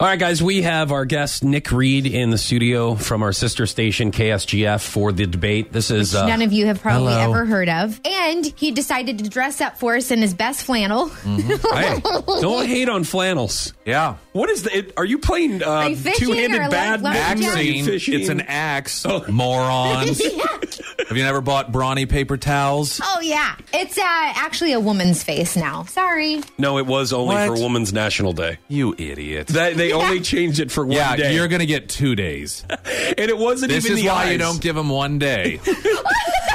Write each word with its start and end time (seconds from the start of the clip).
All 0.00 0.06
right, 0.06 0.16
guys, 0.16 0.40
we 0.40 0.62
have 0.62 0.92
our 0.92 1.04
guest 1.04 1.42
Nick 1.42 1.72
Reed 1.72 2.06
in 2.06 2.30
the 2.30 2.38
studio 2.38 2.94
from 2.94 3.24
our 3.24 3.32
sister 3.32 3.66
station 3.66 4.12
KSGF 4.12 4.80
for 4.80 5.10
the 5.10 5.26
debate. 5.26 5.72
This 5.72 5.90
is 5.90 6.14
uh, 6.14 6.24
None 6.24 6.40
of 6.42 6.52
you 6.52 6.66
have 6.66 6.80
probably 6.80 7.12
hello. 7.14 7.32
ever 7.32 7.44
heard 7.44 7.68
of. 7.68 8.00
And 8.04 8.46
he 8.54 8.70
decided 8.70 9.18
to 9.18 9.28
dress 9.28 9.60
up 9.60 9.76
for 9.76 9.96
us 9.96 10.12
in 10.12 10.20
his 10.22 10.34
best 10.34 10.62
flannel. 10.62 11.08
Hey, 11.08 12.00
don't 12.40 12.66
hate 12.68 12.88
on 12.88 13.02
flannels. 13.02 13.72
Yeah. 13.84 14.18
What 14.34 14.48
is 14.50 14.62
the? 14.62 14.76
It, 14.78 14.92
are 14.96 15.04
you 15.04 15.18
playing 15.18 15.64
uh, 15.64 15.66
Are 15.68 15.88
you 15.88 15.96
fishing 15.96 16.28
two-handed 16.28 16.70
bad 16.70 17.02
like 17.02 17.16
axe? 17.16 17.40
lumberjack? 17.42 17.56
Are 17.58 17.62
you 17.64 17.82
Axine. 17.82 17.86
fishing? 17.86 18.20
It's 18.20 18.28
an 18.28 18.40
axe. 18.42 19.04
Oh. 19.04 19.24
Morons. 19.28 20.22
Have 21.06 21.16
you 21.16 21.22
never 21.22 21.40
bought 21.40 21.70
brawny 21.70 22.06
paper 22.06 22.36
towels? 22.36 23.00
Oh, 23.02 23.20
yeah. 23.20 23.54
It's 23.72 23.96
uh, 23.96 24.02
actually 24.02 24.72
a 24.72 24.80
woman's 24.80 25.22
face 25.22 25.56
now. 25.56 25.84
Sorry. 25.84 26.42
No, 26.58 26.76
it 26.78 26.86
was 26.86 27.12
only 27.12 27.36
What? 27.36 27.46
for 27.46 27.62
Women's 27.62 27.92
National 27.92 28.32
Day. 28.32 28.58
You 28.66 28.94
idiot. 28.98 29.46
They, 29.46 29.74
they 29.74 29.92
only 29.92 30.20
changed 30.20 30.58
it 30.58 30.72
for 30.72 30.84
one 30.84 30.96
yeah, 30.96 31.16
day, 31.16 31.34
you're 31.34 31.48
going 31.48 31.60
to 31.60 31.66
get 31.66 31.88
two 31.88 32.16
days. 32.16 32.64
and 32.68 33.18
it 33.18 33.38
wasn't 33.38 33.70
even 33.70 33.82
the. 33.82 33.88
This 33.88 33.90
even 33.92 33.98
is 33.98 34.02
the 34.02 34.08
why 34.08 34.32
you 34.32 34.38
don't 34.38 34.60
give 34.60 34.74
them 34.74 34.88
one 34.88 35.18
day. 35.18 35.60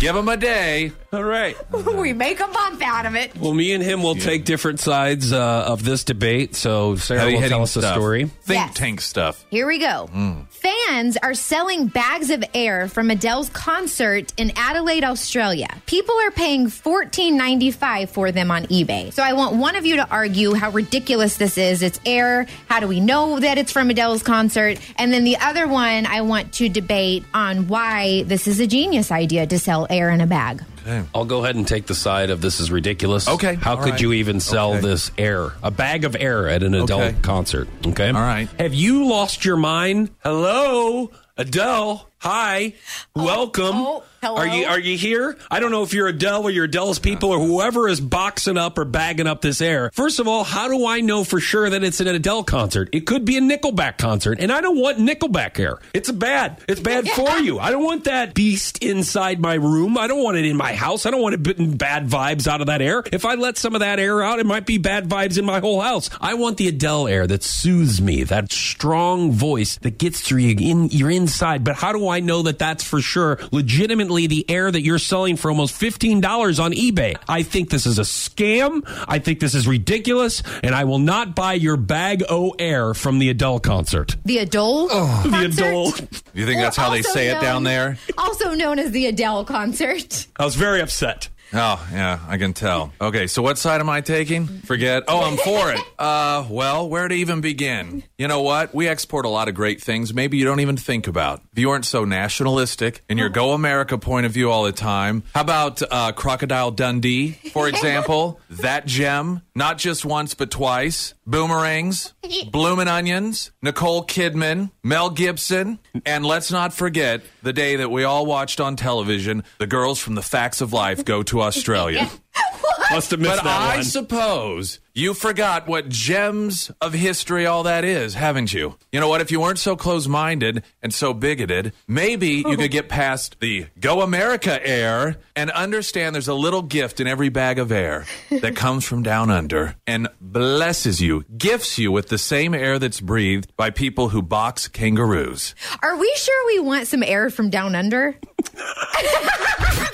give 0.00 0.14
them 0.14 0.28
a 0.28 0.36
day. 0.36 0.92
All 1.12 1.22
right. 1.24 1.56
we 1.96 2.12
make 2.12 2.40
a 2.40 2.46
month 2.46 2.82
out 2.82 3.04
of 3.06 3.14
it. 3.16 3.36
Well, 3.36 3.52
me 3.52 3.72
and 3.72 3.82
him 3.82 4.02
will 4.02 4.14
take 4.14 4.44
different 4.44 4.80
sides 4.80 5.32
uh, 5.32 5.64
of 5.66 5.84
this 5.84 6.04
debate. 6.04 6.54
So 6.56 6.96
Sarah 6.96 7.30
will 7.32 7.40
tell 7.48 7.62
us 7.62 7.76
a 7.76 7.80
stuff. 7.82 7.94
story. 7.94 8.24
Think 8.24 8.60
Yes. 8.60 8.74
tank 8.74 9.00
stuff. 9.00 9.44
Here 9.50 9.66
we 9.66 9.78
go. 9.78 10.08
Fans 10.50 11.16
are 11.22 11.34
selling 11.34 11.86
bags 11.86 12.30
of 12.30 12.44
air 12.54 12.88
from 12.88 13.10
Adele's 13.10 13.48
concert 13.50 14.32
in 14.36 14.52
Adelaide, 14.56 15.04
Australia. 15.04 15.68
People 15.86 16.14
are 16.24 16.30
paying 16.30 16.66
$14.95 16.68 18.08
for 18.08 18.32
them 18.32 18.50
on 18.50 18.64
eBay. 18.66 19.12
So 19.12 19.22
I 19.22 19.32
want 19.32 19.56
one 19.56 19.76
of 19.76 19.84
you 19.86 19.96
to 19.96 20.08
argue 20.10 20.54
how 20.54 20.70
ridiculous 20.70 21.36
this 21.36 21.58
is. 21.58 21.82
It's 21.82 22.00
air. 22.06 22.46
How 22.68 22.80
do 22.80 22.86
we 22.88 23.00
know 23.00 23.40
that 23.40 23.58
it's 23.58 23.72
from 23.72 23.90
Adele's 23.90 24.22
concert? 24.22 24.78
And 24.96 25.12
then 25.12 25.24
the 25.24 25.36
other 25.38 25.66
one, 25.66 26.06
I 26.06 26.20
want 26.22 26.52
to 26.54 26.68
debate 26.68 27.24
on 27.34 27.68
why 27.68 28.22
this 28.24 28.46
is 28.46 28.60
a 28.60 28.66
genius 28.66 29.10
idea 29.10 29.46
to 29.46 29.58
sell 29.58 29.86
air 29.90 30.10
in 30.10 30.20
a 30.20 30.26
bag. 30.26 30.62
I'll 31.14 31.24
go 31.26 31.44
ahead 31.44 31.56
and 31.56 31.68
take 31.68 31.86
the 31.86 31.94
side 31.94 32.30
of 32.30 32.40
this 32.40 32.58
is 32.58 32.70
ridiculous. 32.70 33.28
Okay, 33.28 33.54
How 33.56 33.76
all 33.76 33.82
could 33.82 33.92
right. 33.92 34.00
you 34.00 34.12
even 34.14 34.40
sell 34.40 34.72
Okay. 34.74 34.80
this 34.80 35.10
air? 35.18 35.52
A 35.62 35.70
bag 35.70 36.04
of 36.04 36.16
air 36.18 36.48
at 36.48 36.62
an 36.62 36.74
Adele 36.74 37.00
Okay. 37.02 37.16
concert. 37.22 37.68
Okay. 37.86 38.08
All 38.08 38.14
right. 38.14 38.48
Have 38.58 38.72
you 38.74 39.06
lost 39.06 39.44
your 39.44 39.56
mind? 39.56 40.10
Hello, 40.24 41.10
Adele. 41.36 42.08
Hi. 42.18 42.74
Oh. 43.14 43.24
Welcome. 43.24 43.76
oh, 43.76 44.02
hello. 44.22 44.36
Are 44.36 44.46
you 44.46 44.66
are 44.66 44.78
you 44.78 44.96
here? 44.96 45.36
I 45.50 45.60
don't 45.60 45.70
know 45.70 45.82
if 45.82 45.92
you're 45.92 46.08
Adele 46.08 46.44
or 46.44 46.50
you're 46.50 46.64
Adele's 46.64 46.98
people 46.98 47.30
or 47.30 47.38
whoever 47.38 47.88
is 47.88 48.00
boxing 48.00 48.56
up 48.56 48.78
or 48.78 48.84
bagging 48.84 49.26
up 49.26 49.40
this 49.40 49.60
air. 49.60 49.90
First 49.92 50.20
of 50.20 50.28
all, 50.28 50.44
how 50.44 50.68
do 50.68 50.86
I 50.86 51.00
know 51.00 51.24
for 51.24 51.40
sure 51.40 51.68
that 51.70 51.82
it's 51.82 52.00
an 52.00 52.08
Adele 52.08 52.44
concert? 52.44 52.88
It 52.92 53.06
could 53.06 53.24
be 53.24 53.36
a 53.36 53.40
Nickelback 53.40 53.98
concert, 53.98 54.40
and 54.40 54.52
I 54.52 54.60
don't 54.60 54.78
want 54.78 54.98
Nickelback 54.98 55.58
air. 55.58 55.78
It's 55.94 56.10
bad. 56.10 56.62
It's 56.68 56.80
bad 56.80 57.08
for 57.10 57.38
you. 57.38 57.58
I 57.58 57.70
don't 57.70 57.84
want 57.84 58.04
that 58.04 58.34
beast 58.34 58.82
inside 58.84 59.40
my 59.40 59.54
room. 59.54 59.96
I 59.96 60.06
don't 60.06 60.22
want 60.22 60.36
it 60.36 60.44
in 60.44 60.56
my 60.56 60.74
house. 60.74 61.06
I 61.06 61.10
don't 61.10 61.22
want 61.22 61.34
it 61.34 61.78
bad 61.78 62.08
vibes 62.08 62.46
out 62.46 62.60
of 62.60 62.66
that 62.66 62.82
air. 62.82 63.02
If 63.12 63.24
I 63.24 63.34
let 63.34 63.56
some 63.56 63.74
of 63.74 63.80
that 63.80 63.98
air 63.98 64.22
out, 64.22 64.38
it 64.38 64.46
might 64.46 64.66
be 64.66 64.78
bad 64.78 65.08
vibes 65.08 65.38
in 65.38 65.44
my 65.44 65.60
whole 65.60 65.80
house. 65.80 66.10
I 66.20 66.34
want 66.34 66.56
the 66.56 66.68
Adele 66.68 67.08
air 67.08 67.26
that 67.26 67.42
soothes 67.42 68.00
me, 68.00 68.24
that 68.24 68.52
strong 68.52 69.32
voice 69.32 69.76
that 69.78 69.98
gets 69.98 70.20
through 70.20 70.40
you 70.40 70.56
in 70.58 70.88
your 70.90 71.10
inside. 71.10 71.64
But 71.64 71.76
how 71.76 71.92
do 71.92 72.08
I 72.08 72.20
know 72.20 72.42
that 72.42 72.58
that's 72.58 72.84
for 72.84 73.00
sure 73.00 73.38
legitimately 74.10 74.26
the 74.26 74.50
air 74.50 74.70
that 74.70 74.82
you're 74.82 74.98
selling 74.98 75.36
for 75.36 75.50
almost 75.50 75.80
$15 75.80 76.62
on 76.62 76.72
eBay? 76.72 77.16
I 77.28 77.42
think 77.42 77.70
this 77.70 77.86
is 77.86 77.98
a 77.98 78.02
scam. 78.02 78.82
I 79.08 79.18
think 79.18 79.40
this 79.40 79.54
is 79.54 79.66
ridiculous, 79.66 80.42
and 80.62 80.74
I 80.74 80.84
will 80.84 80.98
not 80.98 81.34
buy 81.34 81.54
your 81.54 81.76
bag 81.76 82.22
o 82.28 82.54
air 82.58 82.94
from 82.94 83.18
the 83.18 83.28
Adele 83.30 83.60
concert. 83.60 84.16
The 84.24 84.38
Adele 84.38 84.88
oh. 84.90 85.22
The 85.24 85.30
concert? 85.30 85.64
Adele. 85.64 85.84
You 86.34 86.46
think 86.46 86.60
that's 86.60 86.76
how 86.76 86.90
they 86.90 86.98
Also 86.98 87.12
say 87.12 87.28
it 87.28 87.40
down 87.40 87.64
there? 87.64 87.98
Also 88.18 88.54
known 88.54 88.78
as 88.78 88.90
the 88.92 89.06
Adele 89.06 89.44
concert. 89.44 90.26
I 90.36 90.44
was 90.44 90.54
very 90.54 90.80
upset. 90.80 91.28
Oh, 91.52 91.84
yeah, 91.92 92.20
I 92.28 92.38
can 92.38 92.52
tell. 92.52 92.92
Okay, 93.00 93.26
so 93.26 93.42
what 93.42 93.58
side 93.58 93.80
am 93.80 93.88
I 93.88 94.00
taking? 94.02 94.46
Forget. 94.46 95.02
Oh, 95.08 95.20
I'm 95.22 95.36
for 95.36 95.72
it. 95.72 95.80
Uh, 96.00 96.46
well, 96.48 96.88
where 96.88 97.06
to 97.08 97.14
even 97.14 97.42
begin? 97.42 98.02
You 98.16 98.26
know 98.26 98.40
what? 98.40 98.74
We 98.74 98.88
export 98.88 99.26
a 99.26 99.28
lot 99.28 99.48
of 99.48 99.54
great 99.54 99.82
things 99.82 100.14
maybe 100.14 100.38
you 100.38 100.46
don't 100.46 100.60
even 100.60 100.78
think 100.78 101.06
about. 101.06 101.42
If 101.52 101.58
you 101.58 101.68
aren't 101.68 101.84
so 101.84 102.06
nationalistic 102.06 103.02
in 103.10 103.18
your 103.18 103.28
Go 103.28 103.52
America 103.52 103.98
point 103.98 104.24
of 104.24 104.32
view 104.32 104.50
all 104.50 104.64
the 104.64 104.72
time, 104.72 105.22
how 105.34 105.42
about 105.42 105.82
uh, 105.82 106.12
Crocodile 106.12 106.70
Dundee, 106.70 107.32
for 107.52 107.68
example? 107.72 108.40
that 108.48 108.86
gem, 108.86 109.42
not 109.60 109.76
just 109.76 110.06
once 110.06 110.32
but 110.32 110.50
twice. 110.50 111.12
Boomerangs, 111.26 112.14
Bloomin' 112.50 112.88
Onions, 112.88 113.52
Nicole 113.60 114.06
Kidman, 114.06 114.70
Mel 114.82 115.10
Gibson, 115.10 115.78
and 116.06 116.24
let's 116.24 116.50
not 116.50 116.72
forget 116.72 117.20
the 117.42 117.52
day 117.52 117.76
that 117.76 117.90
we 117.90 118.02
all 118.02 118.24
watched 118.24 118.58
on 118.58 118.74
television, 118.74 119.44
the 119.58 119.66
girls 119.66 120.00
from 120.00 120.14
The 120.14 120.22
Facts 120.22 120.62
of 120.62 120.72
Life 120.72 121.04
go 121.04 121.22
to 121.24 121.40
Australia. 121.42 122.08
Must 122.90 123.10
have 123.12 123.20
missed 123.20 123.36
But 123.36 123.44
that 123.44 123.60
I 123.60 123.76
one. 123.76 123.84
suppose 123.84 124.80
you 124.92 125.14
forgot 125.14 125.68
what 125.68 125.88
gems 125.88 126.70
of 126.80 126.92
history 126.92 127.46
all 127.46 127.62
that 127.62 127.84
is, 127.84 128.14
haven't 128.14 128.52
you? 128.52 128.76
You 128.90 128.98
know 128.98 129.08
what? 129.08 129.20
If 129.20 129.30
you 129.30 129.40
weren't 129.40 129.60
so 129.60 129.76
close 129.76 130.08
minded 130.08 130.64
and 130.82 130.92
so 130.92 131.14
bigoted, 131.14 131.72
maybe 131.86 132.28
you 132.28 132.44
oh. 132.46 132.56
could 132.56 132.72
get 132.72 132.88
past 132.88 133.38
the 133.38 133.66
Go 133.78 134.02
America 134.02 134.64
air 134.66 135.16
and 135.36 135.50
understand 135.52 136.14
there's 136.14 136.26
a 136.26 136.34
little 136.34 136.62
gift 136.62 136.98
in 136.98 137.06
every 137.06 137.28
bag 137.28 137.60
of 137.60 137.70
air 137.70 138.06
that 138.30 138.56
comes 138.56 138.84
from 138.84 139.04
down 139.04 139.30
under 139.30 139.76
and 139.86 140.08
blesses 140.20 141.00
you, 141.00 141.24
gifts 141.36 141.78
you 141.78 141.92
with 141.92 142.08
the 142.08 142.18
same 142.18 142.52
air 142.54 142.78
that's 142.80 143.00
breathed 143.00 143.56
by 143.56 143.70
people 143.70 144.08
who 144.08 144.22
box 144.22 144.66
kangaroos. 144.66 145.54
Are 145.82 145.96
we 145.96 146.12
sure 146.16 146.46
we 146.48 146.58
want 146.58 146.88
some 146.88 147.04
air 147.04 147.30
from 147.30 147.50
down 147.50 147.76
under? 147.76 148.16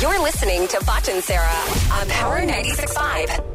You're 0.00 0.20
listening 0.20 0.66
to 0.68 0.84
Bach 0.84 1.08
and 1.08 1.22
Sarah 1.22 1.46
on 1.92 2.08
Power 2.08 2.40
96.5. 2.40 3.53